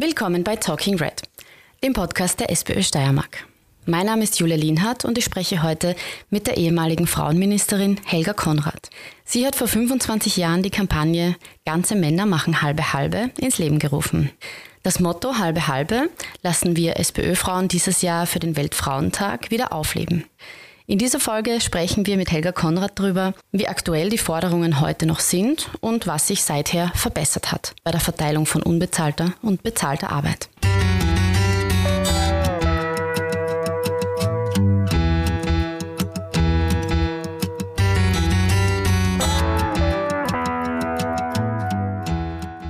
[0.00, 1.22] Willkommen bei Talking Red,
[1.82, 3.48] dem Podcast der SPÖ Steiermark.
[3.84, 5.96] Mein Name ist Julia Lienhardt und ich spreche heute
[6.30, 8.90] mit der ehemaligen Frauenministerin Helga Konrad.
[9.24, 11.34] Sie hat vor 25 Jahren die Kampagne
[11.66, 14.30] Ganze Männer machen halbe halbe ins Leben gerufen.
[14.84, 16.10] Das Motto halbe halbe
[16.44, 20.26] lassen wir SPÖ-Frauen dieses Jahr für den Weltfrauentag wieder aufleben.
[20.90, 25.20] In dieser Folge sprechen wir mit Helga Konrad darüber, wie aktuell die Forderungen heute noch
[25.20, 30.48] sind und was sich seither verbessert hat bei der Verteilung von unbezahlter und bezahlter Arbeit.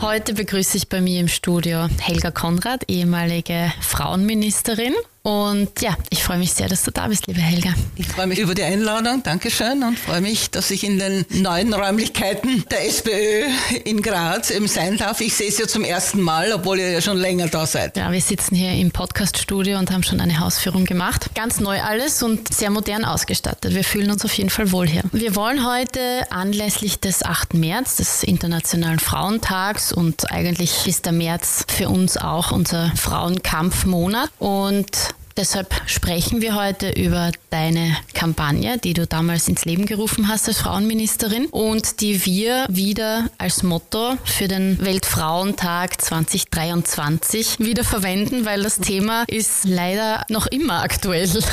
[0.01, 4.95] Heute begrüße ich bei mir im Studio Helga Konrad, ehemalige Frauenministerin
[5.29, 7.75] und ja, ich freue mich sehr, dass du da bist, liebe Helga.
[7.97, 11.75] Ich freue mich über die Einladung, Dankeschön, und freue mich, dass ich in den neuen
[11.75, 13.45] Räumlichkeiten der SPÖ
[13.85, 15.21] in Graz eben sein darf.
[15.21, 17.99] Ich sehe es ja zum ersten Mal, obwohl ihr ja schon länger da seid.
[17.99, 21.29] Ja, wir sitzen hier im Podcaststudio und haben schon eine Hausführung gemacht.
[21.35, 23.75] Ganz neu alles und sehr modern ausgestattet.
[23.75, 25.03] Wir fühlen uns auf jeden Fall wohl hier.
[25.13, 27.53] Wir wollen heute anlässlich des 8.
[27.53, 35.18] März, des Internationalen Frauentags und eigentlich ist der März für uns auch unser Frauenkampfmonat und
[35.39, 40.59] Deshalb sprechen wir heute über deine Kampagne, die du damals ins Leben gerufen hast als
[40.59, 48.79] Frauenministerin und die wir wieder als Motto für den Weltfrauentag 2023 wieder verwenden, weil das
[48.81, 51.29] Thema ist leider noch immer aktuell.
[51.29, 51.45] Das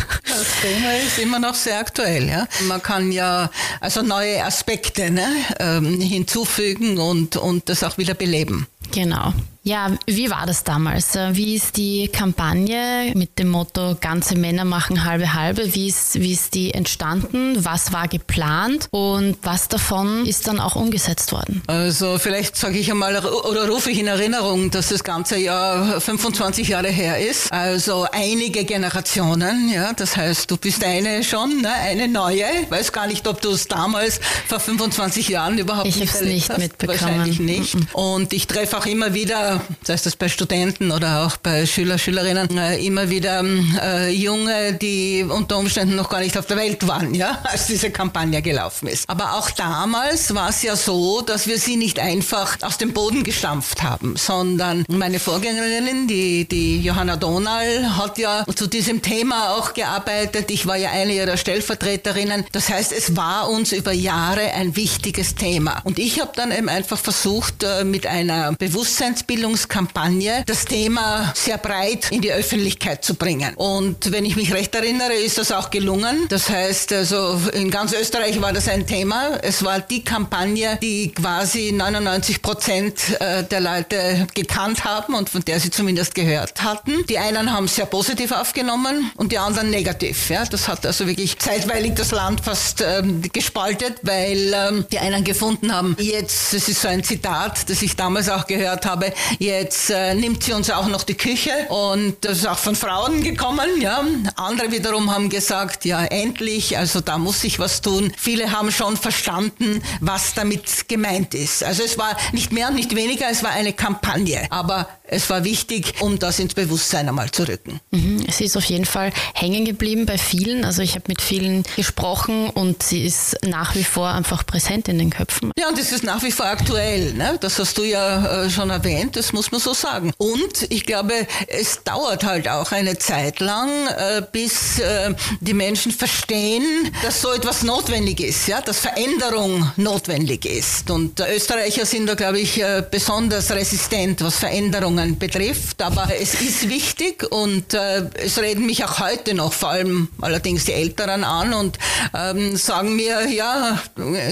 [0.62, 2.28] Thema ist immer noch sehr aktuell.
[2.28, 2.48] Ja?
[2.68, 5.28] Man kann ja also neue Aspekte ne,
[5.60, 8.66] ähm, hinzufügen und, und das auch wieder beleben.
[8.92, 9.32] Genau.
[9.68, 11.16] Ja, wie war das damals?
[11.32, 15.74] Wie ist die Kampagne mit dem Motto Ganze Männer machen halbe halbe?
[15.74, 17.66] Wie ist, wie ist die entstanden?
[17.66, 18.88] Was war geplant?
[18.92, 21.64] Und was davon ist dann auch umgesetzt worden?
[21.66, 26.68] Also vielleicht sage ich einmal oder rufe ich in Erinnerung, dass das ganze Jahr 25
[26.68, 27.52] Jahre her ist.
[27.52, 29.94] Also einige Generationen, ja.
[29.94, 31.74] Das heißt, du bist eine schon, ne?
[31.74, 32.46] eine neue.
[32.62, 36.50] Ich weiß gar nicht, ob du es damals vor 25 Jahren überhaupt ich nicht, nicht
[36.52, 36.60] hast.
[36.60, 37.02] mitbekommen.
[37.02, 37.74] Wahrscheinlich nicht.
[37.74, 37.94] Mm -mm.
[37.94, 41.98] Und ich treffe auch immer wieder sei es das bei Studenten oder auch bei Schüler,
[41.98, 43.44] Schülerinnen, äh, immer wieder
[43.82, 47.92] äh, Junge, die unter Umständen noch gar nicht auf der Welt waren, ja, als diese
[47.92, 49.10] Kampagne gelaufen ist.
[49.10, 53.24] Aber auch damals war es ja so, dass wir sie nicht einfach aus dem Boden
[53.24, 59.74] gestampft haben, sondern meine Vorgängerin, die, die Johanna Donal, hat ja zu diesem Thema auch
[59.74, 60.52] gearbeitet.
[60.52, 62.46] Ich war ja eine ihrer Stellvertreterinnen.
[62.52, 65.82] Das heißt, es war uns über Jahre ein wichtiges Thema.
[65.84, 71.60] Und ich habe dann eben einfach versucht, äh, mit einer Bewusstseinsbildung Bildungskampagne das Thema sehr
[71.60, 73.54] breit in die Öffentlichkeit zu bringen.
[73.56, 76.26] Und wenn ich mich recht erinnere, ist das auch gelungen.
[76.30, 79.38] Das heißt, also in ganz Österreich war das ein Thema.
[79.44, 85.46] Es war die Kampagne, die quasi 99 Prozent äh, der Leute gekannt haben und von
[85.46, 87.06] der sie zumindest gehört hatten.
[87.08, 90.30] Die einen haben sehr positiv aufgenommen und die anderen negativ.
[90.32, 95.24] Ja, das hat also wirklich zeitweilig das Land fast ähm, gespaltet, weil ähm, die einen
[95.24, 99.90] gefunden haben, jetzt, das ist so ein Zitat, das ich damals auch gehört habe, Jetzt
[99.90, 103.82] äh, nimmt sie uns auch noch die Küche und das ist auch von Frauen gekommen.
[103.82, 104.04] Ja.
[104.36, 108.12] Andere wiederum haben gesagt, ja endlich, also da muss sich was tun.
[108.18, 111.64] Viele haben schon verstanden, was damit gemeint ist.
[111.64, 114.48] Also es war nicht mehr und nicht weniger, es war eine Kampagne.
[114.50, 117.80] Aber es war wichtig, um das ins Bewusstsein einmal zu rücken.
[117.92, 118.24] Mhm.
[118.28, 120.66] Es ist auf jeden Fall hängen geblieben bei vielen.
[120.66, 124.98] Also ich habe mit vielen gesprochen und sie ist nach wie vor einfach präsent in
[124.98, 125.52] den Köpfen.
[125.58, 127.14] Ja, und es ist nach wie vor aktuell.
[127.14, 127.38] Ne?
[127.40, 130.12] Das hast du ja äh, schon erwähnt, das muss man so sagen.
[130.18, 131.14] Und ich glaube,
[131.48, 136.64] es dauert halt auch eine Zeit lang, äh, bis äh, die Menschen verstehen,
[137.04, 138.62] dass so etwas notwendig ist, ja?
[138.62, 140.90] dass Veränderung notwendig ist.
[140.90, 145.82] Und Österreicher sind da, glaube ich, besonders resistent, was Veränderung Veränderungen betrifft.
[145.82, 150.66] Aber es ist wichtig und äh, es reden mich auch heute noch, vor allem allerdings
[150.66, 151.78] die Älteren an und
[152.14, 153.80] ähm, sagen mir, ja,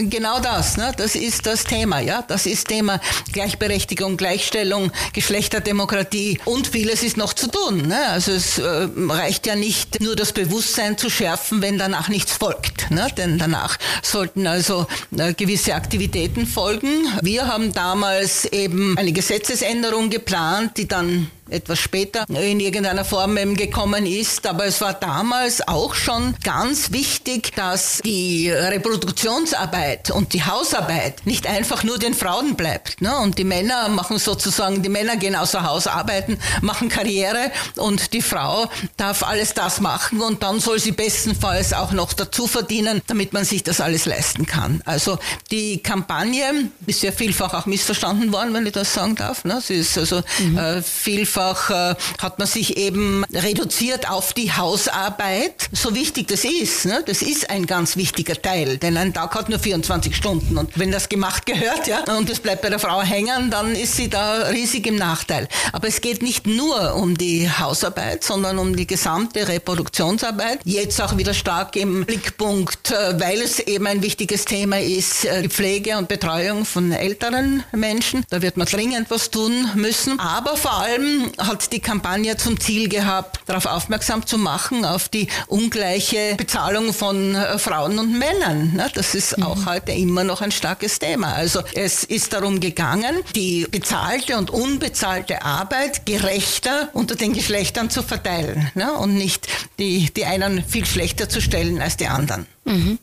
[0.09, 0.91] genau das, ne?
[0.95, 2.99] das ist das Thema, ja, das ist Thema
[3.31, 7.87] Gleichberechtigung, Gleichstellung, Geschlechterdemokratie und vieles ist noch zu tun.
[7.87, 7.99] Ne?
[8.09, 12.89] Also es äh, reicht ja nicht nur das Bewusstsein zu schärfen, wenn danach nichts folgt,
[12.91, 13.07] ne?
[13.17, 14.87] denn danach sollten also
[15.17, 16.89] äh, gewisse Aktivitäten folgen.
[17.21, 23.55] Wir haben damals eben eine Gesetzesänderung geplant, die dann etwas später in irgendeiner Form eben
[23.55, 24.47] gekommen ist.
[24.47, 31.47] Aber es war damals auch schon ganz wichtig, dass die Reproduktionsarbeit und die Hausarbeit nicht
[31.47, 33.01] einfach nur den Frauen bleibt.
[33.01, 33.15] Ne?
[33.19, 38.21] Und die Männer machen sozusagen, die Männer gehen außer Haus arbeiten, machen Karriere und die
[38.21, 43.33] Frau darf alles das machen und dann soll sie bestenfalls auch noch dazu verdienen, damit
[43.33, 44.81] man sich das alles leisten kann.
[44.85, 45.19] Also
[45.51, 49.45] die Kampagne ist ja vielfach auch missverstanden worden, wenn ich das sagen darf.
[49.45, 49.61] Ne?
[49.61, 50.57] Sie ist also mhm.
[50.57, 55.69] äh, vielfach einfach äh, hat man sich eben reduziert auf die Hausarbeit.
[55.71, 57.03] So wichtig das ist, ne?
[57.05, 60.91] das ist ein ganz wichtiger Teil, denn ein Tag hat nur 24 Stunden und wenn
[60.91, 64.47] das gemacht gehört, ja, und es bleibt bei der Frau hängen, dann ist sie da
[64.49, 65.47] riesig im Nachteil.
[65.71, 70.59] Aber es geht nicht nur um die Hausarbeit, sondern um die gesamte Reproduktionsarbeit.
[70.63, 75.41] Jetzt auch wieder stark im Blickpunkt, äh, weil es eben ein wichtiges Thema ist, äh,
[75.41, 78.23] die Pflege und Betreuung von älteren Menschen.
[78.29, 80.19] Da wird man dringend was tun müssen.
[80.19, 85.27] Aber vor allem hat die Kampagne zum Ziel gehabt, darauf aufmerksam zu machen, auf die
[85.47, 88.81] ungleiche Bezahlung von äh, Frauen und Männern.
[88.95, 89.65] Das ist auch mhm.
[89.65, 91.33] heute immer noch ein starkes Thema.
[91.33, 98.03] Also es ist darum gegangen, die bezahlte und unbezahlte Arbeit gerechter unter den Geschlechtern zu
[98.03, 99.47] verteilen und nicht
[99.79, 102.45] die, die einen viel schlechter zu stellen als die anderen.
[102.65, 102.99] Mhm.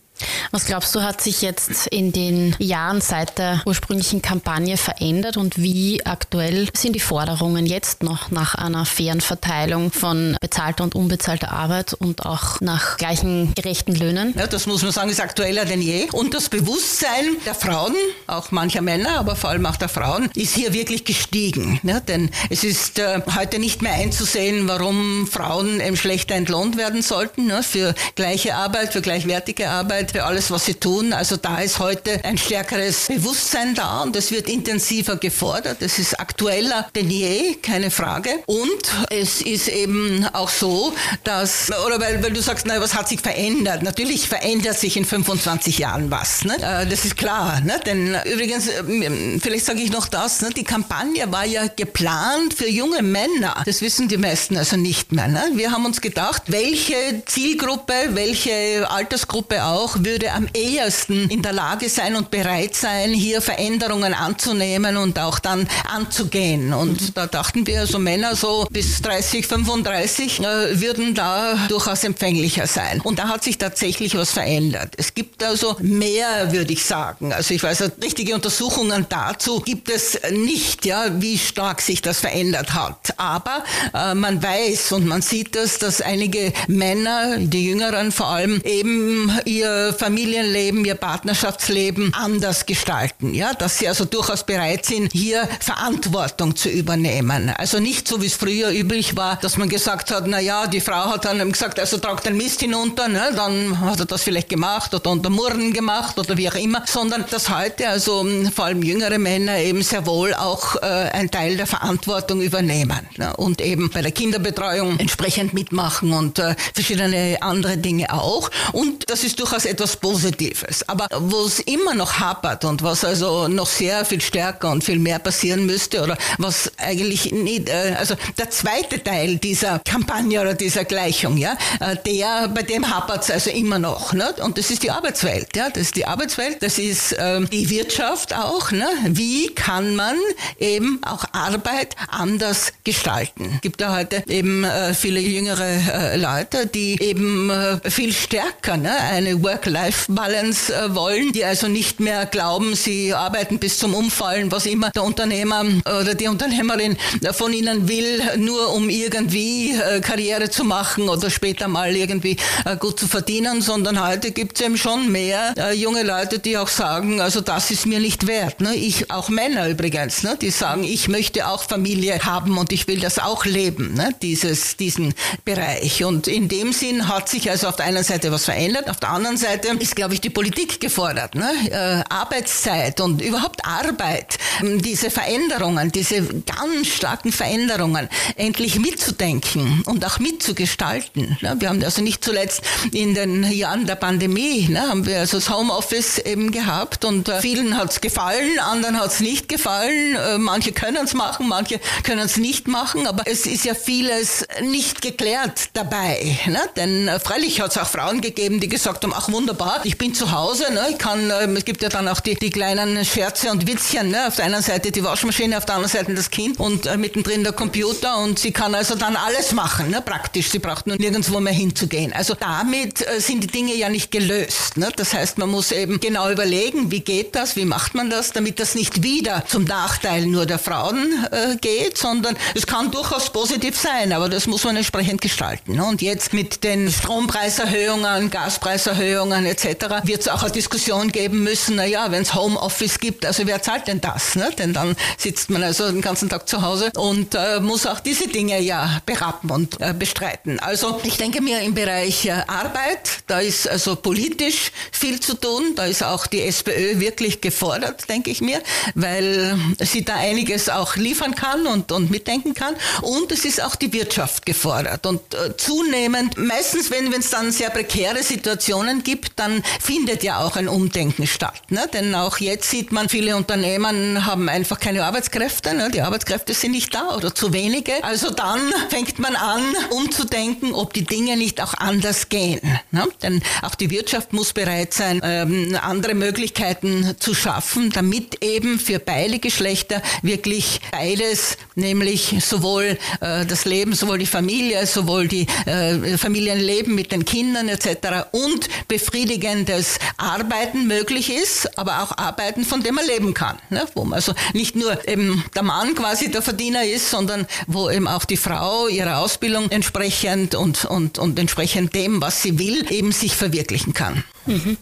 [0.50, 5.58] Was glaubst du, hat sich jetzt in den Jahren seit der ursprünglichen Kampagne verändert und
[5.58, 11.52] wie aktuell sind die Forderungen jetzt noch nach einer fairen Verteilung von bezahlter und unbezahlter
[11.52, 14.34] Arbeit und auch nach gleichen gerechten Löhnen?
[14.36, 16.08] Ja, das muss man sagen, ist aktueller denn je.
[16.12, 17.94] Und das Bewusstsein der Frauen,
[18.26, 21.80] auch mancher Männer, aber vor allem auch der Frauen, ist hier wirklich gestiegen.
[21.82, 27.46] Ja, denn es ist äh, heute nicht mehr einzusehen, warum Frauen schlechter entlohnt werden sollten
[27.46, 31.12] ne, für gleiche Arbeit, für gleichwertige Arbeit für alles, was sie tun.
[31.12, 35.82] Also da ist heute ein stärkeres Bewusstsein da und es wird intensiver gefordert.
[35.82, 38.30] Es ist aktueller denn je, keine Frage.
[38.46, 40.92] Und es ist eben auch so,
[41.24, 43.82] dass, oder weil, weil du sagst, na, was hat sich verändert?
[43.82, 46.44] Natürlich verändert sich in 25 Jahren was.
[46.44, 46.56] Ne?
[46.56, 47.60] Äh, das ist klar.
[47.60, 47.80] Ne?
[47.86, 50.50] Denn übrigens, ähm, vielleicht sage ich noch das, ne?
[50.50, 53.62] die Kampagne war ja geplant für junge Männer.
[53.64, 55.28] Das wissen die meisten also nicht mehr.
[55.28, 55.42] Ne?
[55.54, 61.88] Wir haben uns gedacht, welche Zielgruppe, welche Altersgruppe auch würde am ehesten in der Lage
[61.88, 66.72] sein und bereit sein, hier Veränderungen anzunehmen und auch dann anzugehen.
[66.72, 67.14] Und mhm.
[67.14, 73.00] da dachten wir, so Männer so bis 30, 35 äh, würden da durchaus empfänglicher sein.
[73.00, 74.94] Und da hat sich tatsächlich was verändert.
[74.96, 77.32] Es gibt also mehr, würde ich sagen.
[77.32, 82.74] Also ich weiß, richtige Untersuchungen dazu gibt es nicht, ja, wie stark sich das verändert
[82.74, 83.14] hat.
[83.16, 83.64] Aber
[83.94, 89.32] äh, man weiß und man sieht das, dass einige Männer, die Jüngeren vor allem, eben
[89.44, 93.34] ihr Familienleben, ihr Partnerschaftsleben anders gestalten.
[93.34, 97.52] Ja, dass sie also durchaus bereit sind, hier Verantwortung zu übernehmen.
[97.56, 100.80] Also nicht so, wie es früher üblich war, dass man gesagt hat, na ja, die
[100.80, 104.48] Frau hat dann gesagt, also tragt den Mist hinunter, ne, dann hat er das vielleicht
[104.48, 108.66] gemacht oder unter Murren gemacht oder wie auch immer, sondern dass heute also hm, vor
[108.66, 113.60] allem jüngere Männer eben sehr wohl auch äh, einen Teil der Verantwortung übernehmen ne, und
[113.60, 118.50] eben bei der Kinderbetreuung entsprechend mitmachen und äh, verschiedene andere Dinge auch.
[118.72, 120.88] Und das ist durchaus etwas Positives.
[120.88, 124.98] Aber wo es immer noch hapert und was also noch sehr viel stärker und viel
[124.98, 130.54] mehr passieren müsste oder was eigentlich nicht, äh, also der zweite Teil dieser Kampagne oder
[130.54, 134.12] dieser Gleichung, ja, äh, der, bei dem hapert es also immer noch.
[134.12, 134.34] Ne?
[134.42, 138.34] Und das ist die Arbeitswelt, ja, das ist die Arbeitswelt, das ist ähm, die Wirtschaft
[138.34, 138.70] auch.
[138.72, 138.86] Ne?
[139.06, 140.16] Wie kann man
[140.58, 143.52] eben auch Arbeit anders gestalten?
[143.56, 148.76] Es gibt ja heute eben äh, viele jüngere äh, Leute, die eben äh, viel stärker
[148.76, 153.94] ne, eine Work Work-Life-Balance äh, wollen, die also nicht mehr glauben, sie arbeiten bis zum
[153.94, 156.96] Umfallen, was immer der Unternehmer oder die Unternehmerin
[157.32, 162.76] von ihnen will, nur um irgendwie äh, Karriere zu machen oder später mal irgendwie äh,
[162.76, 167.20] gut zu verdienen, sondern heute gibt es eben schon mehr junge Leute, die auch sagen,
[167.20, 168.60] also das ist mir nicht wert.
[168.60, 168.74] Ne?
[168.74, 170.36] Ich, auch Männer übrigens, ne?
[170.40, 174.10] die sagen, ich möchte auch Familie haben und ich will das auch leben, ne?
[174.22, 176.04] Dieses, diesen Bereich.
[176.04, 179.10] Und in dem Sinn hat sich also auf der einen Seite was verändert, auf der
[179.10, 181.34] anderen Seite Seite ist, glaube ich, die Politik gefordert.
[181.34, 181.50] Ne?
[181.70, 190.04] Äh, Arbeitszeit und überhaupt Arbeit, ähm, diese Veränderungen, diese ganz starken Veränderungen endlich mitzudenken und
[190.04, 191.36] auch mitzugestalten.
[191.40, 191.56] Ne?
[191.58, 195.50] Wir haben also nicht zuletzt in den Jahren der Pandemie, ne, haben wir also das
[195.50, 200.14] Homeoffice eben gehabt und äh, vielen hat es gefallen, anderen hat es nicht gefallen.
[200.14, 204.46] Äh, manche können es machen, manche können es nicht machen, aber es ist ja vieles
[204.62, 206.38] nicht geklärt dabei.
[206.46, 206.60] Ne?
[206.76, 209.80] Denn freilich hat es auch Frauen gegeben, die gesagt haben, ach wunderbar.
[209.84, 210.88] Ich bin zu Hause, ne?
[210.90, 214.10] ich kann, äh, es gibt ja dann auch die, die kleinen Scherze und Witzchen.
[214.10, 214.26] Ne?
[214.26, 217.42] Auf der einen Seite die Waschmaschine, auf der anderen Seite das Kind und äh, mittendrin
[217.42, 220.02] der Computer und sie kann also dann alles machen, ne?
[220.02, 220.50] praktisch.
[220.50, 222.12] Sie braucht nur nirgendwo mehr hinzugehen.
[222.12, 224.76] Also damit äh, sind die Dinge ja nicht gelöst.
[224.76, 224.90] Ne?
[224.94, 228.60] Das heißt, man muss eben genau überlegen, wie geht das, wie macht man das, damit
[228.60, 233.78] das nicht wieder zum Nachteil nur der Frauen äh, geht, sondern es kann durchaus positiv
[233.78, 235.76] sein, aber das muss man entsprechend gestalten.
[235.76, 235.84] Ne?
[235.84, 239.86] Und jetzt mit den Strompreiserhöhungen, Gaspreiserhöhungen, Ausbildungen etc.
[240.04, 243.86] wird es auch eine Diskussion geben müssen, naja, wenn es Homeoffice gibt, also wer zahlt
[243.86, 244.34] denn das?
[244.34, 244.50] Ne?
[244.58, 248.28] Denn dann sitzt man also den ganzen Tag zu Hause und äh, muss auch diese
[248.28, 250.58] Dinge ja beraten und äh, bestreiten.
[250.60, 255.74] Also ich denke mir im Bereich äh, Arbeit, da ist also politisch viel zu tun,
[255.76, 258.60] da ist auch die SPÖ wirklich gefordert, denke ich mir,
[258.94, 263.76] weil sie da einiges auch liefern kann und, und mitdenken kann und es ist auch
[263.76, 269.62] die Wirtschaft gefordert und äh, zunehmend, meistens wenn es dann sehr prekäre Situationen gibt, dann
[269.80, 271.62] findet ja auch ein Umdenken statt.
[271.68, 271.88] Ne?
[271.92, 275.90] Denn auch jetzt sieht man, viele Unternehmen haben einfach keine Arbeitskräfte, ne?
[275.90, 278.02] die Arbeitskräfte sind nicht da oder zu wenige.
[278.02, 282.60] Also dann fängt man an, umzudenken, ob die Dinge nicht auch anders gehen.
[282.90, 283.06] Ne?
[283.22, 288.98] Denn auch die Wirtschaft muss bereit sein, ähm, andere Möglichkeiten zu schaffen, damit eben für
[288.98, 296.16] beide Geschlechter wirklich beides, nämlich sowohl äh, das Leben, sowohl die Familie, sowohl die äh,
[296.16, 298.26] Familienleben mit den Kindern etc.
[298.32, 298.68] und
[299.10, 303.58] befriedigendes Arbeiten möglich ist, aber auch Arbeiten, von dem man leben kann.
[303.68, 303.84] Ne?
[303.94, 308.06] Wo man also nicht nur eben der Mann quasi der Verdiener ist, sondern wo eben
[308.06, 313.10] auch die Frau ihrer Ausbildung entsprechend und, und, und entsprechend dem, was sie will, eben
[313.10, 314.22] sich verwirklichen kann.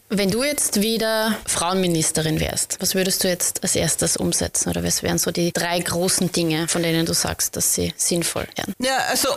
[0.09, 4.71] Wenn du jetzt wieder Frauenministerin wärst, was würdest du jetzt als erstes umsetzen?
[4.71, 8.47] Oder was wären so die drei großen Dinge, von denen du sagst, dass sie sinnvoll
[8.57, 8.75] wären?
[8.79, 9.29] Ja, also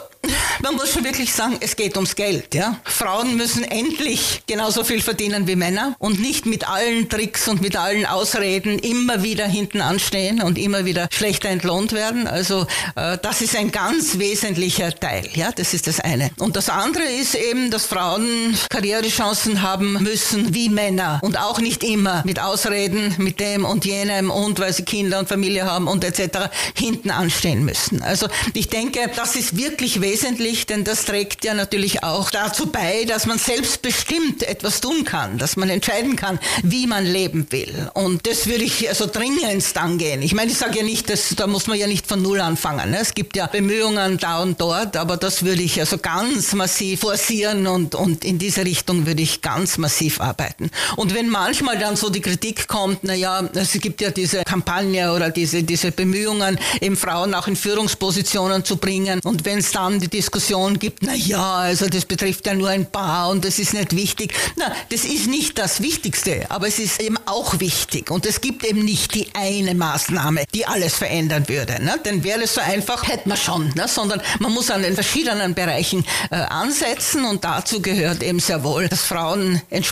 [0.62, 2.54] man muss schon wirklich sagen, es geht ums Geld.
[2.54, 2.80] Ja?
[2.84, 7.76] Frauen müssen endlich genauso viel verdienen wie Männer und nicht mit allen Tricks und mit
[7.76, 12.28] allen Ausreden immer wieder hinten anstehen und immer wieder schlechter entlohnt werden.
[12.28, 15.28] Also äh, das ist ein ganz wesentlicher Teil.
[15.34, 16.30] Ja, das ist das eine.
[16.38, 20.11] Und das andere ist eben, dass Frauen Karrierechancen haben müssen
[20.54, 24.84] wie Männer und auch nicht immer mit Ausreden, mit dem und jenem und weil sie
[24.84, 26.50] Kinder und Familie haben und etc.
[26.76, 28.02] hinten anstehen müssen.
[28.02, 33.06] Also ich denke, das ist wirklich wesentlich, denn das trägt ja natürlich auch dazu bei,
[33.06, 37.90] dass man selbstbestimmt etwas tun kann, dass man entscheiden kann, wie man leben will.
[37.94, 39.42] Und das würde ich also dringend
[39.76, 40.22] dann gehen.
[40.22, 42.92] Ich meine, ich sage ja nicht, dass, da muss man ja nicht von Null anfangen.
[42.92, 43.00] Ne?
[43.02, 47.68] Es gibt ja Bemühungen da und dort, aber das würde ich also ganz massiv forcieren
[47.68, 50.72] und, und in diese Richtung würde ich ganz massiv arbeiten.
[50.96, 55.30] Und wenn manchmal dann so die Kritik kommt, naja, es gibt ja diese Kampagne oder
[55.30, 59.20] diese, diese Bemühungen, eben Frauen auch in Führungspositionen zu bringen.
[59.24, 63.30] Und wenn es dann die Diskussion gibt, naja, also das betrifft ja nur ein paar
[63.30, 64.34] und das ist nicht wichtig.
[64.56, 68.10] Na, das ist nicht das Wichtigste, aber es ist eben auch wichtig.
[68.12, 71.82] Und es gibt eben nicht die eine Maßnahme, die alles verändern würde.
[71.84, 72.00] Ne?
[72.04, 73.72] Denn wäre es so einfach, hätte man schon.
[73.76, 73.88] Ne?
[73.88, 78.88] Sondern man muss an den verschiedenen Bereichen äh, ansetzen und dazu gehört eben sehr wohl,
[78.88, 79.91] dass Frauen entsprechend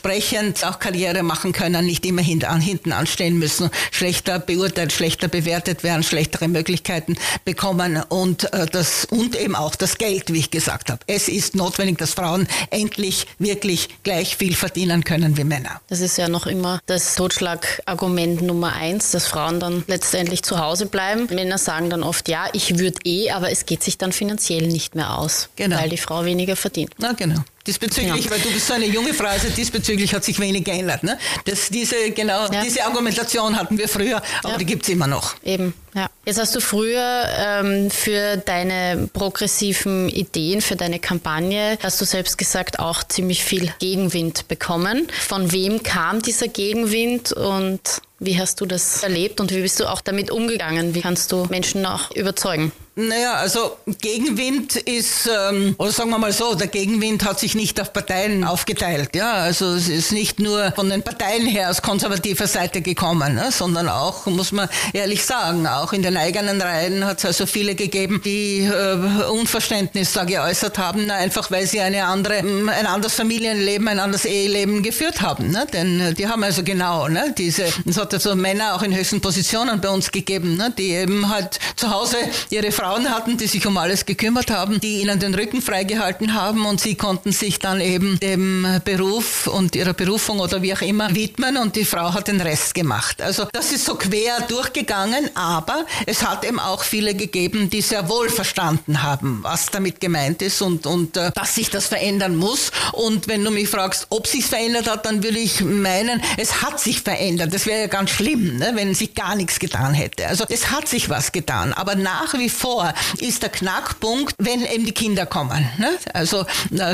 [0.63, 6.03] auch Karriere machen können, nicht immer hinten, hinten anstehen müssen, schlechter beurteilt, schlechter bewertet werden,
[6.03, 7.15] schlechtere Möglichkeiten
[7.45, 11.01] bekommen und äh, das und eben auch das Geld, wie ich gesagt habe.
[11.07, 15.81] Es ist notwendig, dass Frauen endlich wirklich gleich viel verdienen können wie Männer.
[15.87, 20.85] Das ist ja noch immer das Totschlagargument Nummer eins, dass Frauen dann letztendlich zu Hause
[20.85, 21.27] bleiben.
[21.33, 24.95] Männer sagen dann oft, ja, ich würde eh, aber es geht sich dann finanziell nicht
[24.95, 25.77] mehr aus, genau.
[25.77, 26.91] weil die Frau weniger verdient.
[26.97, 27.43] Na genau.
[27.69, 28.31] Diesbezüglich, ja.
[28.31, 31.03] weil du bist so eine junge Frau, also diesbezüglich hat sich wenig geändert.
[31.03, 31.19] Ne?
[31.45, 32.63] Das, diese, genau, ja.
[32.63, 34.57] diese Argumentation hatten wir früher, aber ja.
[34.57, 35.35] die gibt es immer noch.
[35.43, 36.09] Eben, ja.
[36.25, 42.39] Jetzt hast du früher ähm, für deine progressiven Ideen, für deine Kampagne, hast du selbst
[42.39, 45.07] gesagt, auch ziemlich viel Gegenwind bekommen.
[45.27, 47.81] Von wem kam dieser Gegenwind und
[48.17, 50.95] wie hast du das erlebt und wie bist du auch damit umgegangen?
[50.95, 52.71] Wie kannst du Menschen auch überzeugen?
[52.99, 57.79] Naja, also Gegenwind ist, ähm, oder sagen wir mal so, der Gegenwind hat sich nicht
[57.79, 59.15] auf Parteien aufgeteilt.
[59.15, 63.53] Ja, also es ist nicht nur von den Parteien her aus konservativer Seite gekommen, ne,
[63.53, 67.73] sondern auch, muss man ehrlich sagen, auch in den eigenen Reihen hat es also viele
[67.73, 68.95] gegeben, die äh,
[69.29, 74.25] Unverständnis da geäußert haben, na, einfach weil sie eine andere, ein anderes Familienleben, ein anderes
[74.25, 75.51] Eheleben geführt haben.
[75.51, 75.65] Ne?
[75.71, 79.21] Denn äh, die haben also genau ne, diese, es hat also Männer auch in höchsten
[79.21, 82.17] Positionen bei uns gegeben, ne, die eben halt zu Hause
[82.49, 86.34] ihre Frau Frauen hatten, die sich um alles gekümmert haben, die ihnen den Rücken freigehalten
[86.34, 90.81] haben und sie konnten sich dann eben dem Beruf und ihrer Berufung oder wie auch
[90.81, 93.22] immer widmen und die Frau hat den Rest gemacht.
[93.22, 98.10] Also das ist so quer durchgegangen, aber es hat eben auch viele gegeben, die sehr
[98.10, 102.72] wohl verstanden haben, was damit gemeint ist und, und äh, dass sich das verändern muss.
[102.93, 106.79] Und wenn du mich fragst, ob sich verändert hat, dann würde ich meinen, es hat
[106.79, 107.53] sich verändert.
[107.53, 110.25] Das wäre ja ganz schlimm, ne, wenn sich gar nichts getan hätte.
[110.25, 114.65] Also es hat sich was getan, aber nach wie vor davor ist der Knackpunkt, wenn
[114.65, 115.67] eben die Kinder kommen.
[115.77, 115.89] Ne?
[116.13, 116.45] Also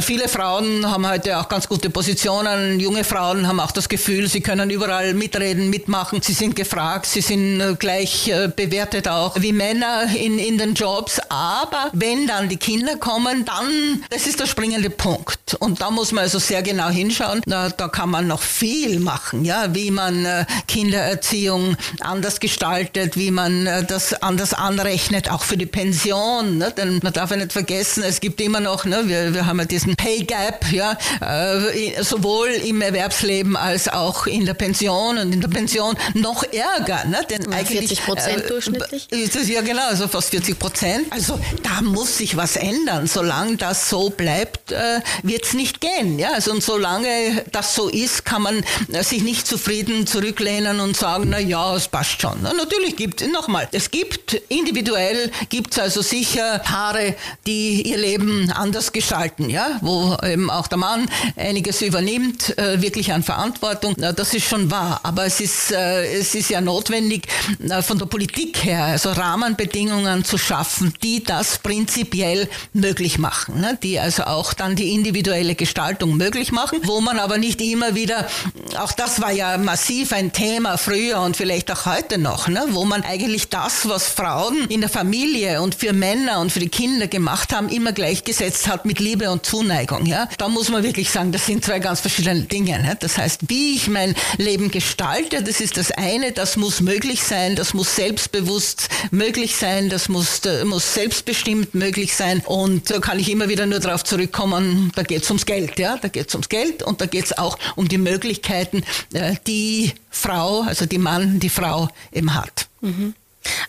[0.01, 2.79] viele Frauen haben heute auch ganz gute Positionen.
[2.79, 6.21] Junge Frauen haben auch das Gefühl, sie können überall mitreden, mitmachen.
[6.21, 10.73] Sie sind gefragt, sie sind äh, gleich äh, bewertet auch wie Männer in, in den
[10.73, 11.19] Jobs.
[11.29, 15.55] Aber wenn dann die Kinder kommen, dann, das ist der springende Punkt.
[15.59, 17.41] Und da muss man also sehr genau hinschauen.
[17.45, 23.31] Da, da kann man noch viel machen, ja, wie man äh, Kindererziehung anders gestaltet, wie
[23.31, 26.57] man das anders anrechnet, auch für die Pension.
[26.57, 26.73] Ne?
[26.75, 29.65] Denn man darf ja nicht vergessen, es gibt immer noch, ne, wir, wir haben ja
[29.65, 30.97] diesen Pay Gap, ja,
[32.01, 37.05] sowohl im Erwerbsleben als auch in der Pension und in der Pension noch ärger.
[37.05, 37.19] Ne?
[37.29, 39.11] Denn eigentlich, 40 Prozent äh, durchschnittlich?
[39.11, 41.05] Ist ja genau, also fast 40 Prozent.
[41.11, 43.07] Also da muss sich was ändern.
[43.07, 46.19] Solange das so bleibt, äh, wird es nicht gehen.
[46.19, 46.33] Ja?
[46.33, 51.27] Also, und solange das so ist, kann man äh, sich nicht zufrieden zurücklehnen und sagen,
[51.29, 52.39] na ja, es passt schon.
[52.41, 57.15] Na, natürlich gibt es, nochmal, es gibt individuell, gibt es also sicher Paare,
[57.47, 59.79] die ihr Leben anders gestalten, ja?
[59.79, 63.93] wo eben auch der Mann einiges übernimmt, äh, wirklich an Verantwortung.
[63.95, 64.99] Na, das ist schon wahr.
[65.03, 67.29] Aber es ist, äh, es ist ja notwendig,
[67.69, 73.79] äh, von der Politik her, also Rahmenbedingungen zu schaffen, die das prinzipiell möglich machen, ne?
[73.81, 78.27] die also auch dann die individuelle Gestaltung möglich machen, wo man aber nicht immer wieder,
[78.77, 82.65] auch das war ja massiv ein Thema früher und vielleicht auch heute noch, ne?
[82.69, 86.69] wo man eigentlich das, was Frauen in der Familie und für Männer und für die
[86.69, 90.05] Kinder gemacht haben, immer gleichgesetzt hat mit Liebe und Zuneigung.
[90.05, 90.27] Ja?
[90.37, 92.81] Da muss man wirklich sagen, das sind zwei ganz verschiedene Dinge.
[92.81, 92.97] Ne?
[92.99, 97.55] Das heißt, wie ich mein Leben gestalte, das ist das eine, das muss möglich sein,
[97.55, 102.41] das muss selbstbewusst möglich sein, das muss, muss selbstbestimmt möglich sein.
[102.45, 105.79] Und da kann ich immer wieder nur darauf zurückkommen, da geht es ums Geld.
[105.79, 105.97] Ja?
[105.97, 107.97] Da geht es ums Geld und da geht es auch um die
[108.71, 112.67] Möglichkeiten, äh, die Frau, also die Mann, die Frau eben hat.
[112.81, 113.13] Mhm.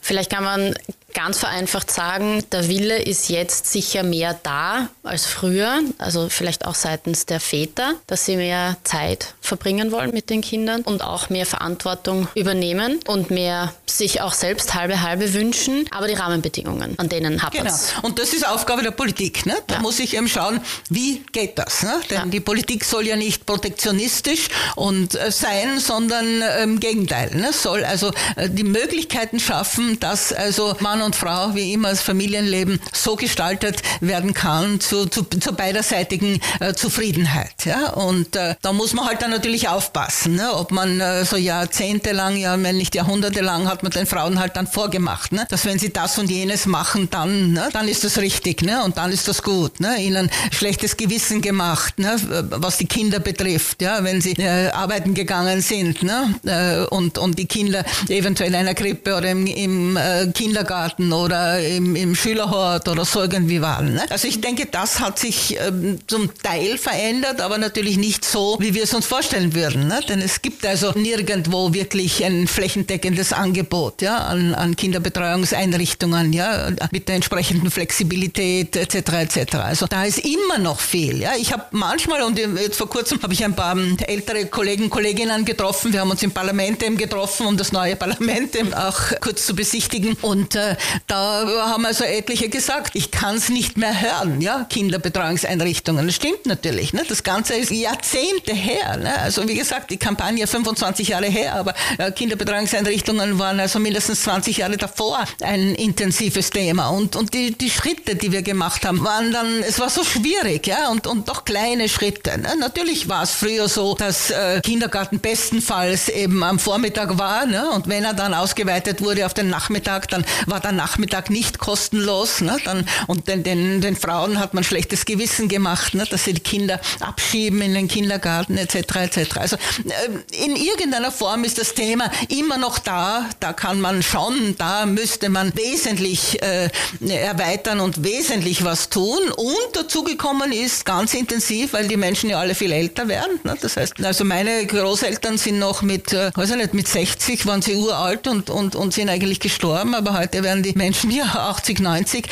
[0.01, 0.75] Vielleicht kann man
[1.17, 6.75] ganz vereinfacht sagen, der Wille ist jetzt sicher mehr da als früher, also vielleicht auch
[6.75, 11.47] seitens der Väter, dass sie mehr Zeit verbringen wollen mit den Kindern und auch mehr
[11.47, 17.43] Verantwortung übernehmen und mehr sich auch selbst halbe halbe wünschen, aber die Rahmenbedingungen, an denen
[17.43, 17.75] hapert Genau.
[18.03, 19.47] Und das ist Aufgabe der Politik.
[19.47, 19.57] Ne?
[19.69, 19.81] Da ja.
[19.81, 21.83] muss ich eben schauen, wie geht das?
[21.83, 21.99] Ne?
[22.11, 22.27] Denn ja.
[22.27, 26.27] die Politik soll ja nicht protektionistisch und äh, sein, sondern
[26.63, 27.35] im ähm, Gegenteil.
[27.35, 27.55] Ne?
[27.55, 32.81] Soll also äh, die Möglichkeiten schaffen, dass also Mann und Frau, wie immer das Familienleben
[32.93, 37.65] so gestaltet werden kann zu, zu, zur beiderseitigen äh, Zufriedenheit.
[37.65, 37.91] Ja?
[37.91, 40.53] Und äh, da muss man halt dann natürlich aufpassen, ne?
[40.55, 44.67] ob man äh, so jahrzehntelang, ja, wenn nicht jahrhundertelang, hat man den Frauen halt dann
[44.67, 45.47] vorgemacht, ne?
[45.49, 47.69] dass wenn sie das und jenes machen, dann, ne?
[47.73, 48.83] dann ist das richtig ne?
[48.85, 49.81] und dann ist das gut.
[49.81, 49.97] Ne?
[50.03, 52.17] Ihnen schlechtes Gewissen gemacht, ne?
[52.51, 54.03] was die Kinder betrifft, ja?
[54.03, 56.35] wenn sie äh, arbeiten gegangen sind ne?
[56.45, 61.13] Äh, und, und die Kinder eventuell in einer Krippe oder im, im äh, Kindergarten Kindergarten
[61.13, 63.95] oder im, im Schülerhort oder so irgendwie waren.
[63.95, 64.05] Ne?
[64.11, 68.75] Also ich denke, das hat sich ähm, zum Teil verändert, aber natürlich nicht so, wie
[68.75, 69.89] wir es uns vorstellen würden.
[69.89, 70.01] Ne?
[70.09, 77.09] Denn es gibt also nirgendwo wirklich ein flächendeckendes Angebot ja, an, an Kinderbetreuungseinrichtungen ja, mit
[77.09, 78.95] der entsprechenden Flexibilität etc.
[79.13, 79.55] etc.
[79.57, 81.21] Also da ist immer noch viel.
[81.21, 81.33] Ja?
[81.39, 85.45] Ich habe manchmal, und jetzt vor kurzem habe ich ein paar ähm, ältere Kollegen, Kolleginnen
[85.45, 89.47] getroffen, wir haben uns im Parlament eben getroffen, um das neue Parlament eben auch kurz
[89.47, 90.17] zu besichtigen.
[90.23, 90.76] Und äh,
[91.07, 96.07] da haben also etliche gesagt, ich kann es nicht mehr hören, ja, Kinderbetreuungseinrichtungen.
[96.07, 96.93] Das stimmt natürlich.
[96.93, 97.03] Ne?
[97.09, 98.97] Das Ganze ist Jahrzehnte her.
[98.97, 99.19] Ne?
[99.19, 104.59] Also wie gesagt, die Kampagne 25 Jahre her, aber äh, Kinderbetreuungseinrichtungen waren also mindestens 20
[104.59, 106.89] Jahre davor ein intensives Thema.
[106.89, 110.67] Und, und die, die Schritte, die wir gemacht haben, waren dann, es war so schwierig,
[110.67, 112.39] ja, und, und doch kleine Schritte.
[112.39, 112.55] Ne?
[112.59, 117.71] Natürlich war es früher so, dass äh, Kindergarten bestenfalls eben am Vormittag war, ne?
[117.71, 122.41] und wenn er dann ausgeweitet wurde auf den Nachmittag, dann war der Nachmittag nicht kostenlos.
[122.41, 122.57] Ne?
[122.65, 126.05] Dann, und den, den, den Frauen hat man schlechtes Gewissen gemacht, ne?
[126.11, 128.75] dass sie die Kinder abschieben in den Kindergarten etc.
[128.97, 129.37] etc.
[129.39, 133.27] Also äh, in irgendeiner Form ist das Thema immer noch da.
[133.41, 136.69] Da kann man schon, da müsste man wesentlich äh,
[137.09, 139.21] erweitern und wesentlich was tun.
[139.37, 143.39] Und dazu gekommen ist ganz intensiv, weil die Menschen ja alle viel älter werden.
[143.45, 143.57] Ne?
[143.61, 147.63] Das heißt, also meine Großeltern sind noch mit, äh, weiß ich nicht, mit 60 waren
[147.63, 151.81] sie uralt und, und, und sind eigentlich gestorben, aber heute werden die Menschen ja 80,
[151.81, 152.27] 90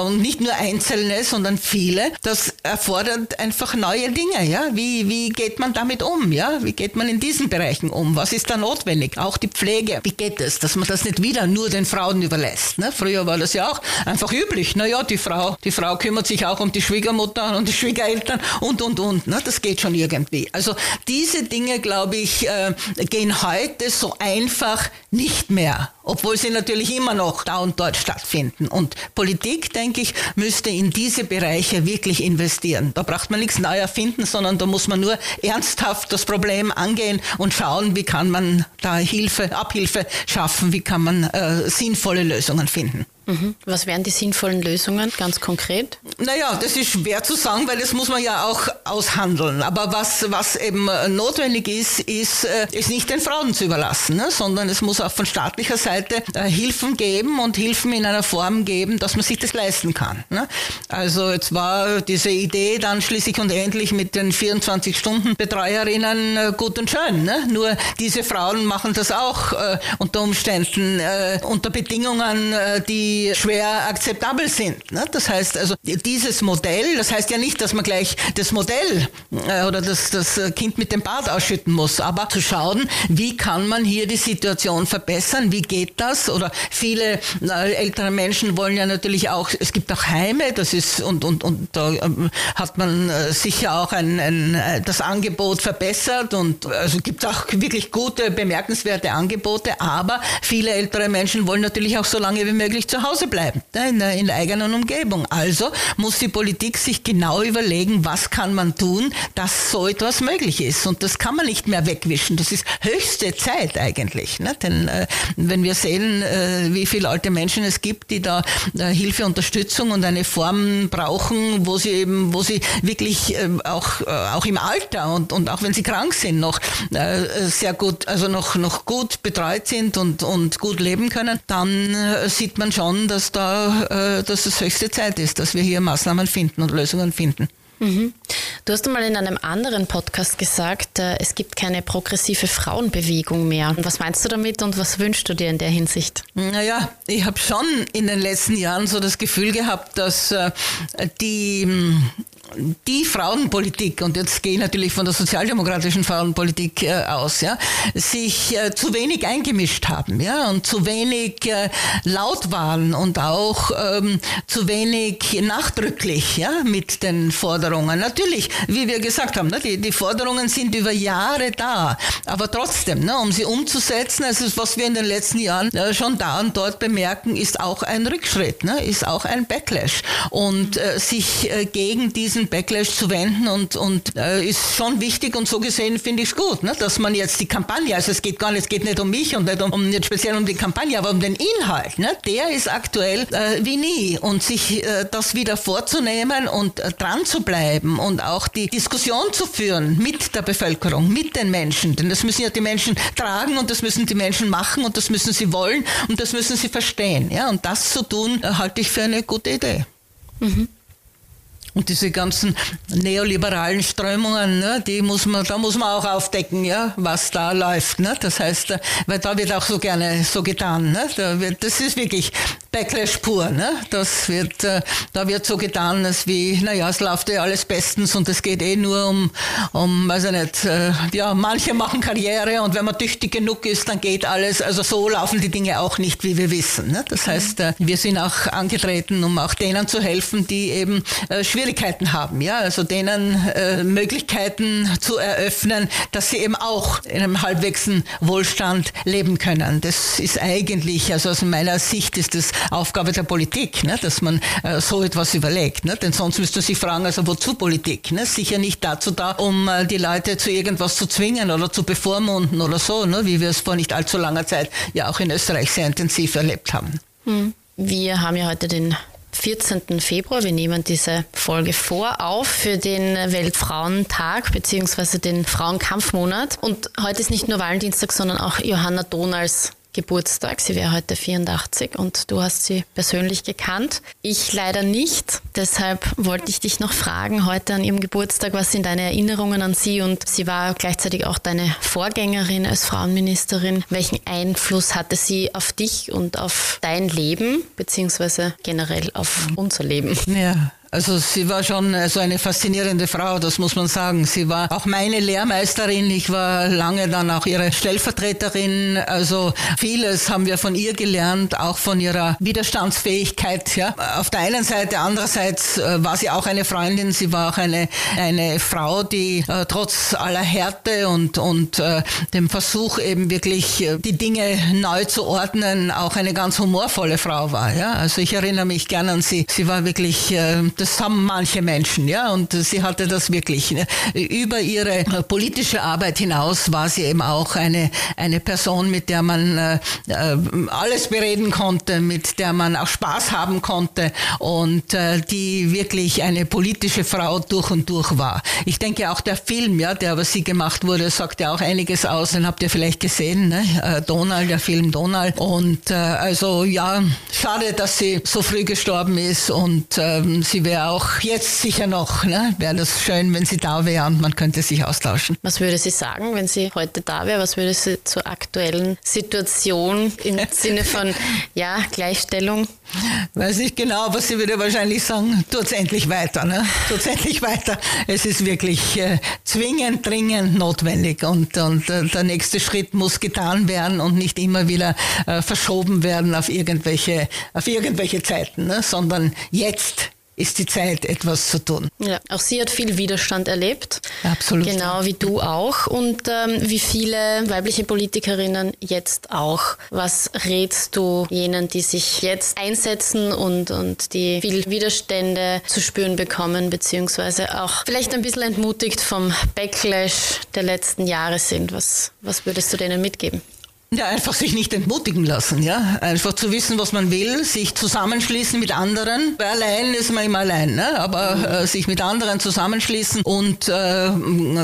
[0.00, 2.12] und nicht nur Einzelne, sondern viele.
[2.22, 4.44] Das erfordert einfach neue Dinge.
[4.44, 4.68] Ja?
[4.72, 6.32] Wie, wie geht man damit um?
[6.32, 6.58] Ja?
[6.62, 8.16] Wie geht man in diesen Bereichen um?
[8.16, 9.18] Was ist da notwendig?
[9.18, 10.00] Auch die Pflege.
[10.02, 12.78] Wie geht es, dass man das nicht wieder nur den Frauen überlässt?
[12.78, 12.92] Ne?
[12.94, 14.76] Früher war das ja auch einfach üblich.
[14.76, 18.82] Naja, die Frau, die Frau kümmert sich auch um die Schwiegermutter und die Schwiegereltern und,
[18.82, 19.26] und, und.
[19.26, 19.40] Ne?
[19.44, 20.48] Das geht schon irgendwie.
[20.52, 20.74] Also
[21.06, 22.74] diese Dinge, glaube ich, äh,
[23.10, 25.92] gehen heute so einfach nicht mehr.
[26.02, 28.68] Obwohl sie natürlich immer noch da Frauen dort stattfinden.
[28.68, 32.92] Und Politik, denke ich, müsste in diese Bereiche wirklich investieren.
[32.94, 37.20] Da braucht man nichts neu erfinden, sondern da muss man nur ernsthaft das Problem angehen
[37.38, 42.68] und schauen, wie kann man da Hilfe, Abhilfe schaffen, wie kann man äh, sinnvolle Lösungen
[42.68, 43.06] finden.
[43.28, 43.54] Mhm.
[43.66, 45.98] Was wären die sinnvollen Lösungen ganz konkret?
[46.16, 49.62] Naja, das ist schwer zu sagen, weil das muss man ja auch aushandeln.
[49.62, 54.30] Aber was, was eben notwendig ist, ist, äh, ist nicht den Frauen zu überlassen, ne?
[54.30, 58.64] sondern es muss auch von staatlicher Seite äh, Hilfen geben und Hilfen in einer Form
[58.64, 60.24] geben, dass man sich das leisten kann.
[60.30, 60.48] Ne?
[60.88, 66.88] Also jetzt war diese Idee dann schließlich und endlich mit den 24-Stunden-Betreuerinnen äh, gut und
[66.88, 67.24] schön.
[67.24, 67.46] Ne?
[67.52, 73.88] Nur diese Frauen machen das auch äh, unter Umständen, äh, unter Bedingungen, äh, die schwer
[73.88, 74.92] akzeptabel sind.
[74.92, 75.04] Ne?
[75.10, 79.08] Das heißt also, dieses Modell, das heißt ja nicht, dass man gleich das Modell
[79.48, 83.68] äh, oder das, das Kind mit dem Bad ausschütten muss, aber zu schauen, wie kann
[83.68, 86.28] man hier die Situation verbessern, wie geht das?
[86.28, 91.00] Oder viele äh, ältere Menschen wollen ja natürlich auch, es gibt auch Heime, das ist,
[91.00, 96.34] und, und, und da ähm, hat man äh, sicher auch ein, ein, das Angebot verbessert
[96.34, 102.04] und also gibt auch wirklich gute, bemerkenswerte Angebote, aber viele ältere Menschen wollen natürlich auch
[102.04, 105.26] so lange wie möglich zu Hause Hause bleiben, in der, in der eigenen Umgebung.
[105.30, 110.62] Also muss die Politik sich genau überlegen, was kann man tun, dass so etwas möglich
[110.62, 110.86] ist.
[110.86, 112.36] Und das kann man nicht mehr wegwischen.
[112.36, 114.40] Das ist höchste Zeit eigentlich.
[114.40, 114.54] Ne?
[114.62, 118.42] Denn äh, wenn wir sehen, äh, wie viele alte Menschen es gibt, die da
[118.78, 124.00] äh, Hilfe, Unterstützung und eine Form brauchen, wo sie eben, wo sie wirklich äh, auch,
[124.02, 126.60] äh, auch im Alter und, und auch wenn sie krank sind, noch
[126.92, 131.96] äh, sehr gut, also noch, noch gut betreut sind und, und gut leben können, dann
[132.26, 135.80] sieht man schon, schon, dass da, äh, dass es höchste Zeit ist, dass wir hier
[135.80, 137.48] Maßnahmen finden und Lösungen finden.
[137.80, 138.12] Mhm.
[138.64, 143.76] Du hast einmal in einem anderen Podcast gesagt, äh, es gibt keine progressive Frauenbewegung mehr.
[143.82, 146.24] Was meinst du damit und was wünschst du dir in der Hinsicht?
[146.34, 150.50] Naja, ich habe schon in den letzten Jahren so das Gefühl gehabt, dass äh,
[151.20, 151.68] die
[152.86, 157.58] die Frauenpolitik, und jetzt gehe ich natürlich von der sozialdemokratischen Frauenpolitik äh, aus, ja,
[157.94, 161.68] sich äh, zu wenig eingemischt haben, ja, und zu wenig äh,
[162.04, 167.98] laut waren und auch ähm, zu wenig nachdrücklich, ja, mit den Forderungen.
[168.00, 173.00] Natürlich, wie wir gesagt haben, ne, die, die Forderungen sind über Jahre da, aber trotzdem,
[173.00, 176.56] ne, um sie umzusetzen, also was wir in den letzten Jahren äh, schon da und
[176.56, 181.64] dort bemerken, ist auch ein Rückschritt, ne, ist auch ein Backlash und äh, sich äh,
[181.66, 185.98] gegen diesen diesen Backlash zu wenden und, und äh, ist schon wichtig und so gesehen
[185.98, 188.62] finde ich es gut, ne, dass man jetzt die Kampagne, also es geht gar nicht,
[188.62, 191.10] es geht nicht um mich und nicht, um, um nicht speziell um die Kampagne, aber
[191.10, 194.18] um den Inhalt, ne, der ist aktuell äh, wie nie.
[194.20, 199.32] Und sich äh, das wieder vorzunehmen und äh, dran zu bleiben und auch die Diskussion
[199.32, 203.58] zu führen mit der Bevölkerung, mit den Menschen, denn das müssen ja die Menschen tragen
[203.58, 206.68] und das müssen die Menschen machen und das müssen sie wollen und das müssen sie
[206.68, 209.86] verstehen, ja, und das zu tun, äh, halte ich für eine gute Idee.
[210.40, 210.68] Mhm.
[211.74, 212.56] Und diese ganzen
[212.88, 218.00] neoliberalen Strömungen, ne, die muss man, da muss man auch aufdecken, ja, was da läuft.
[218.00, 218.14] Ne?
[218.20, 220.92] Das heißt, äh, weil da wird auch so gerne so getan.
[220.92, 221.08] Ne?
[221.16, 222.32] Da wird, das ist wirklich
[222.72, 223.50] Backlash pur.
[223.50, 223.70] Ne?
[223.90, 224.80] Das wird, äh,
[225.12, 228.62] da wird so getan, als wie, naja, es läuft ja alles bestens und es geht
[228.62, 229.30] eh nur um,
[229.72, 233.88] um, weiß ich nicht, äh, ja, manche machen Karriere und wenn man tüchtig genug ist,
[233.88, 234.62] dann geht alles.
[234.62, 236.90] Also so laufen die Dinge auch nicht, wie wir wissen.
[236.90, 237.04] Ne?
[237.08, 241.04] Das heißt, wir sind auch angetreten, um auch denen zu helfen, die eben
[241.42, 247.20] schwierig Schwierigkeiten haben, ja, also denen äh, Möglichkeiten zu eröffnen, dass sie eben auch in
[247.20, 247.90] einem halbwegs
[248.20, 249.80] Wohlstand leben können.
[249.80, 254.40] Das ist eigentlich, also aus meiner Sicht ist das Aufgabe der Politik, ne, dass man
[254.62, 258.12] äh, so etwas überlegt, ne, denn sonst müsste sich fragen, also wozu Politik?
[258.12, 258.24] Ne?
[258.24, 262.60] Sicher nicht dazu da, um äh, die Leute zu irgendwas zu zwingen oder zu bevormunden
[262.60, 265.72] oder so, ne, wie wir es vor nicht allzu langer Zeit ja auch in Österreich
[265.72, 267.00] sehr intensiv erlebt haben.
[267.24, 267.52] Hm.
[267.76, 268.96] Wir haben ja heute den
[269.38, 270.00] 14.
[270.00, 270.42] Februar.
[270.42, 275.18] Wir nehmen diese Folge vor auf für den Weltfrauentag bzw.
[275.18, 276.58] den Frauenkampfmonat.
[276.60, 280.60] Und heute ist nicht nur Valentinstag, sondern auch Johanna Donals Geburtstag.
[280.60, 284.02] Sie wäre heute 84 und du hast sie persönlich gekannt.
[284.22, 285.40] Ich leider nicht.
[285.56, 289.74] Deshalb wollte ich dich noch fragen heute an ihrem Geburtstag, was sind deine Erinnerungen an
[289.74, 290.00] sie?
[290.00, 293.84] Und sie war gleichzeitig auch deine Vorgängerin als Frauenministerin.
[293.88, 300.16] Welchen Einfluss hatte sie auf dich und auf dein Leben, beziehungsweise generell auf unser Leben?
[300.26, 304.24] Ja, Also sie war schon so eine faszinierende Frau, das muss man sagen.
[304.24, 306.10] Sie war auch meine Lehrmeisterin.
[306.10, 308.96] Ich war lange dann auch ihre Stellvertreterin.
[308.96, 313.76] Also vieles haben wir von ihr gelernt, auch von ihrer Widerstandsfähigkeit.
[313.76, 313.94] Ja.
[314.18, 317.12] Auf der einen Seite, andererseits äh, war sie auch eine Freundin.
[317.12, 322.48] Sie war auch eine, eine Frau, die äh, trotz aller Härte und, und äh, dem
[322.48, 327.74] Versuch eben wirklich äh, die Dinge neu zu ordnen, auch eine ganz humorvolle Frau war.
[327.74, 327.92] Ja.
[327.92, 329.46] Also ich erinnere mich gern an sie.
[329.50, 333.70] Sie war wirklich äh, das haben manche Menschen, ja, und sie hatte das wirklich.
[333.70, 333.86] Ne?
[334.14, 339.58] Über ihre politische Arbeit hinaus war sie eben auch eine, eine Person, mit der man
[339.58, 339.74] äh,
[340.06, 340.36] äh,
[340.68, 346.44] alles bereden konnte, mit der man auch Spaß haben konnte und äh, die wirklich eine
[346.44, 348.42] politische Frau durch und durch war.
[348.64, 352.04] Ich denke auch der Film, ja, der über sie gemacht wurde, sagt ja auch einiges
[352.04, 352.30] aus.
[352.30, 353.64] Den habt ihr vielleicht gesehen, ne?
[353.82, 355.38] Äh, Donald, der Film Donald.
[355.38, 360.90] Und äh, also ja, schade, dass sie so früh gestorben ist und ähm, sie wäre
[360.90, 362.54] auch jetzt sicher noch, ne?
[362.58, 365.38] wäre das schön, wenn sie da wäre und man könnte sich austauschen.
[365.40, 367.40] Was würde sie sagen, wenn sie heute da wäre?
[367.40, 371.14] Was würde sie zur aktuellen Situation im Sinne von
[371.54, 372.68] ja, Gleichstellung?
[373.32, 376.62] Weiß ich genau, aber sie würde wahrscheinlich sagen, tut's endlich weiter, ne?
[376.90, 377.78] tut's endlich weiter.
[378.06, 383.68] Es ist wirklich äh, zwingend, dringend notwendig und, und äh, der nächste Schritt muss getan
[383.68, 384.94] werden und nicht immer wieder
[385.26, 388.82] äh, verschoben werden auf irgendwelche, auf irgendwelche Zeiten, ne?
[388.82, 391.88] sondern jetzt ist die Zeit, etwas zu tun.
[391.98, 394.00] Ja, auch sie hat viel Widerstand erlebt.
[394.22, 394.66] Absolut.
[394.66, 399.76] Genau wie du auch und ähm, wie viele weibliche Politikerinnen jetzt auch.
[399.90, 406.16] Was rätst du jenen, die sich jetzt einsetzen und, und die viel Widerstände zu spüren
[406.16, 411.72] bekommen, beziehungsweise auch vielleicht ein bisschen entmutigt vom Backlash der letzten Jahre sind?
[411.72, 413.42] Was, was würdest du denen mitgeben?
[413.90, 415.96] Ja, einfach sich nicht entmutigen lassen, ja.
[416.02, 419.36] Einfach zu wissen, was man will, sich zusammenschließen mit anderen.
[419.38, 421.00] Bei allein ist man immer allein, ne?
[421.00, 421.44] aber mhm.
[421.46, 424.10] äh, sich mit anderen zusammenschließen und äh,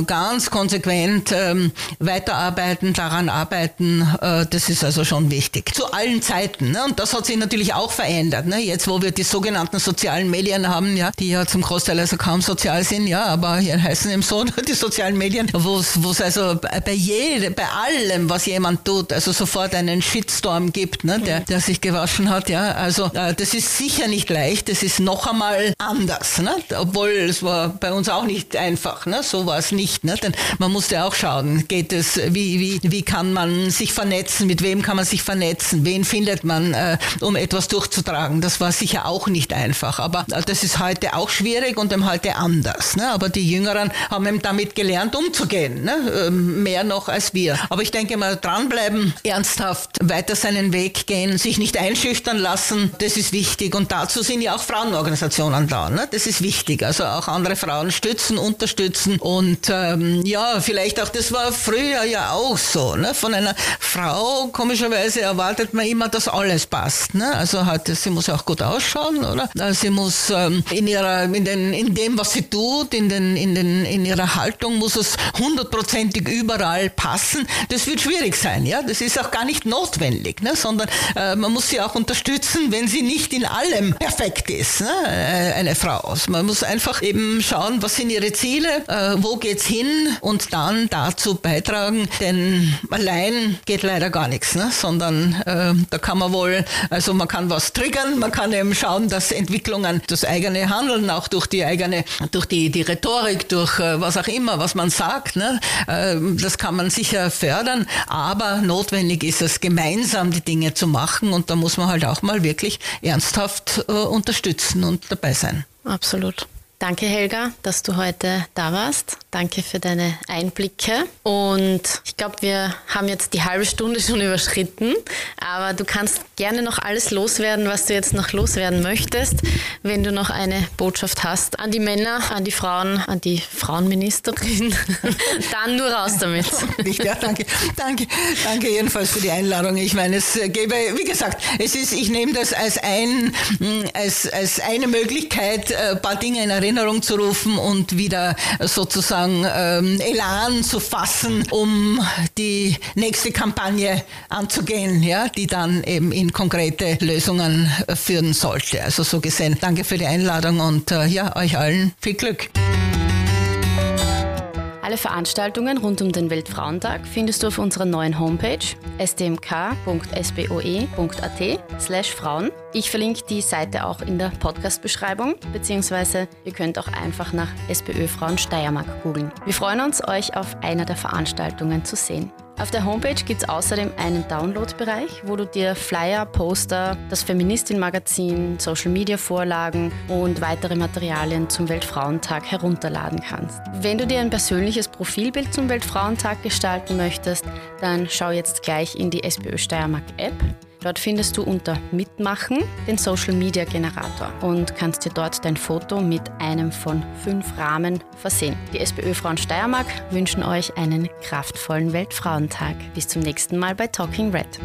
[0.07, 5.75] ganz konsequent äh, weiterarbeiten, daran arbeiten, äh, das ist also schon wichtig.
[5.75, 6.73] Zu allen Zeiten.
[6.73, 6.85] Ne?
[6.85, 8.45] Und das hat sich natürlich auch verändert.
[8.45, 8.59] Ne?
[8.59, 12.43] Jetzt, wo wir die sogenannten sozialen Medien haben, ja, die ja zum Großteil also kaum
[12.43, 16.93] sozial sind, ja, aber hier heißen eben so die sozialen Medien, wo es also bei
[16.93, 21.81] jedem, bei allem, was jemand tut, also sofort einen Shitstorm gibt, ne, der, der sich
[21.81, 22.49] gewaschen hat.
[22.49, 24.69] Ja, also äh, das ist sicher nicht leicht.
[24.69, 26.55] Das ist noch einmal anders, ne?
[26.77, 29.07] obwohl es war bei uns auch nicht einfach.
[29.07, 29.23] Ne?
[29.23, 30.05] So war es nicht.
[30.05, 30.17] Ne?
[30.23, 34.63] Denn man musste auch schauen, geht es, wie, wie, wie kann man sich vernetzen, mit
[34.63, 38.41] wem kann man sich vernetzen, wen findet man, äh, um etwas durchzutragen.
[38.41, 39.99] Das war sicher auch nicht einfach.
[39.99, 42.97] Aber äh, das ist heute auch schwierig und eben heute anders.
[42.97, 43.11] Ne?
[43.11, 45.85] Aber die Jüngeren haben eben damit gelernt, umzugehen.
[45.85, 45.95] Ne?
[46.27, 47.59] Ähm, mehr noch als wir.
[47.71, 53.17] Aber ich denke mal, dranbleiben, ernsthaft weiter seinen Weg gehen, sich nicht einschüchtern lassen, das
[53.17, 53.75] ist wichtig.
[53.75, 55.91] Und dazu sind ja auch Frauenorganisationen da.
[55.91, 56.09] Ne?
[56.11, 56.83] Das ist wichtig.
[56.83, 59.19] Also auch andere Frauen stützen, unterstützen.
[59.19, 62.97] Und ähm, ja, vielleicht auch, das war früher ja auch so.
[62.97, 63.15] Ne?
[63.15, 67.15] Von einer Frau, komischerweise, erwartet man immer, dass alles passt.
[67.15, 67.35] Ne?
[67.35, 69.49] Also halt, sie muss auch gut ausschauen, oder?
[69.75, 73.55] Sie muss ähm, in, ihrer, in, den, in dem, was sie tut, in, den, in,
[73.55, 77.47] den, in ihrer Haltung, muss es hundertprozentig überall passen.
[77.69, 78.67] Das wird schwierig sein.
[78.67, 78.83] Ja?
[78.83, 80.55] Das das ist auch gar nicht notwendig, ne?
[80.55, 84.91] sondern äh, man muss sie auch unterstützen, wenn sie nicht in allem perfekt ist, ne?
[85.07, 85.99] Äh, eine Frau.
[85.99, 89.87] Also man muss einfach eben schauen, was sind ihre Ziele, äh, wo geht's hin
[90.21, 94.71] und dann dazu beitragen, denn allein geht leider gar nichts, ne?
[94.71, 99.09] sondern äh, da kann man wohl, also man kann was triggern, man kann eben schauen,
[99.09, 104.01] dass Entwicklungen, das eigene Handeln, auch durch die eigene, durch die, die Rhetorik, durch äh,
[104.01, 105.59] was auch immer, was man sagt, ne?
[105.89, 110.87] Äh, das kann man sicher fördern, aber notwendig notwendig ist es, gemeinsam die Dinge zu
[110.87, 111.33] machen.
[111.33, 115.65] Und da muss man halt auch mal wirklich ernsthaft äh, unterstützen und dabei sein.
[115.85, 116.47] Absolut.
[116.87, 119.17] Danke, Helga, dass du heute da warst.
[119.31, 121.07] Danke für deine Einblicke.
[121.23, 124.93] Und ich glaube, wir haben jetzt die halbe Stunde schon überschritten.
[125.41, 129.37] Aber du kannst gerne noch alles loswerden, was du jetzt noch loswerden möchtest.
[129.83, 134.75] Wenn du noch eine Botschaft hast an die Männer, an die Frauen, an die Frauenministerin,
[135.53, 136.45] dann nur raus damit.
[137.05, 138.07] Ja, danke, danke,
[138.45, 139.77] danke jedenfalls für die Einladung.
[139.77, 143.35] Ich meine, es gäbe, wie gesagt, es ist, ich nehme das als ein,
[143.95, 149.47] als, als eine Möglichkeit, ein paar Dinge in Erinnerung Erinnerung zu rufen und wieder sozusagen
[149.55, 152.01] ähm, Elan zu fassen, um
[152.37, 158.83] die nächste Kampagne anzugehen, ja, die dann eben in konkrete Lösungen äh, führen sollte.
[158.83, 162.51] Also so gesehen, danke für die Einladung und äh, ja, euch allen viel Glück.
[164.85, 168.59] Alle Veranstaltungen rund um den Weltfrauentag findest du auf unserer neuen Homepage
[168.99, 169.81] stmk.sboe.at
[171.81, 172.51] slash Frauen.
[172.75, 178.07] Ich verlinke die Seite auch in der Podcast-Beschreibung, beziehungsweise ihr könnt auch einfach nach SBÖ
[178.07, 179.33] Frauen Steiermark googeln.
[179.47, 182.31] Wir freuen uns, euch auf einer der Veranstaltungen zu sehen.
[182.57, 188.61] Auf der Homepage gibt es außerdem einen Download-Bereich, wo du dir Flyer, Poster, das Feministin-Magazin,
[188.61, 193.61] Social-Media-Vorlagen und weitere Materialien zum Weltfrauentag herunterladen kannst.
[193.81, 197.45] Wenn du dir ein persönliches Profilbild zum Weltfrauentag gestalten möchtest,
[197.81, 200.35] dann schau jetzt gleich in die SBÖ Steiermark App.
[200.85, 205.99] Dort findest du unter Mitmachen den Social Media Generator und kannst dir dort dein Foto
[206.03, 208.55] mit einem von fünf Rahmen versehen.
[208.75, 212.77] Die SPÖ Frauen Steiermark wünschen euch einen kraftvollen Weltfrauentag.
[212.93, 214.61] Bis zum nächsten Mal bei Talking Red.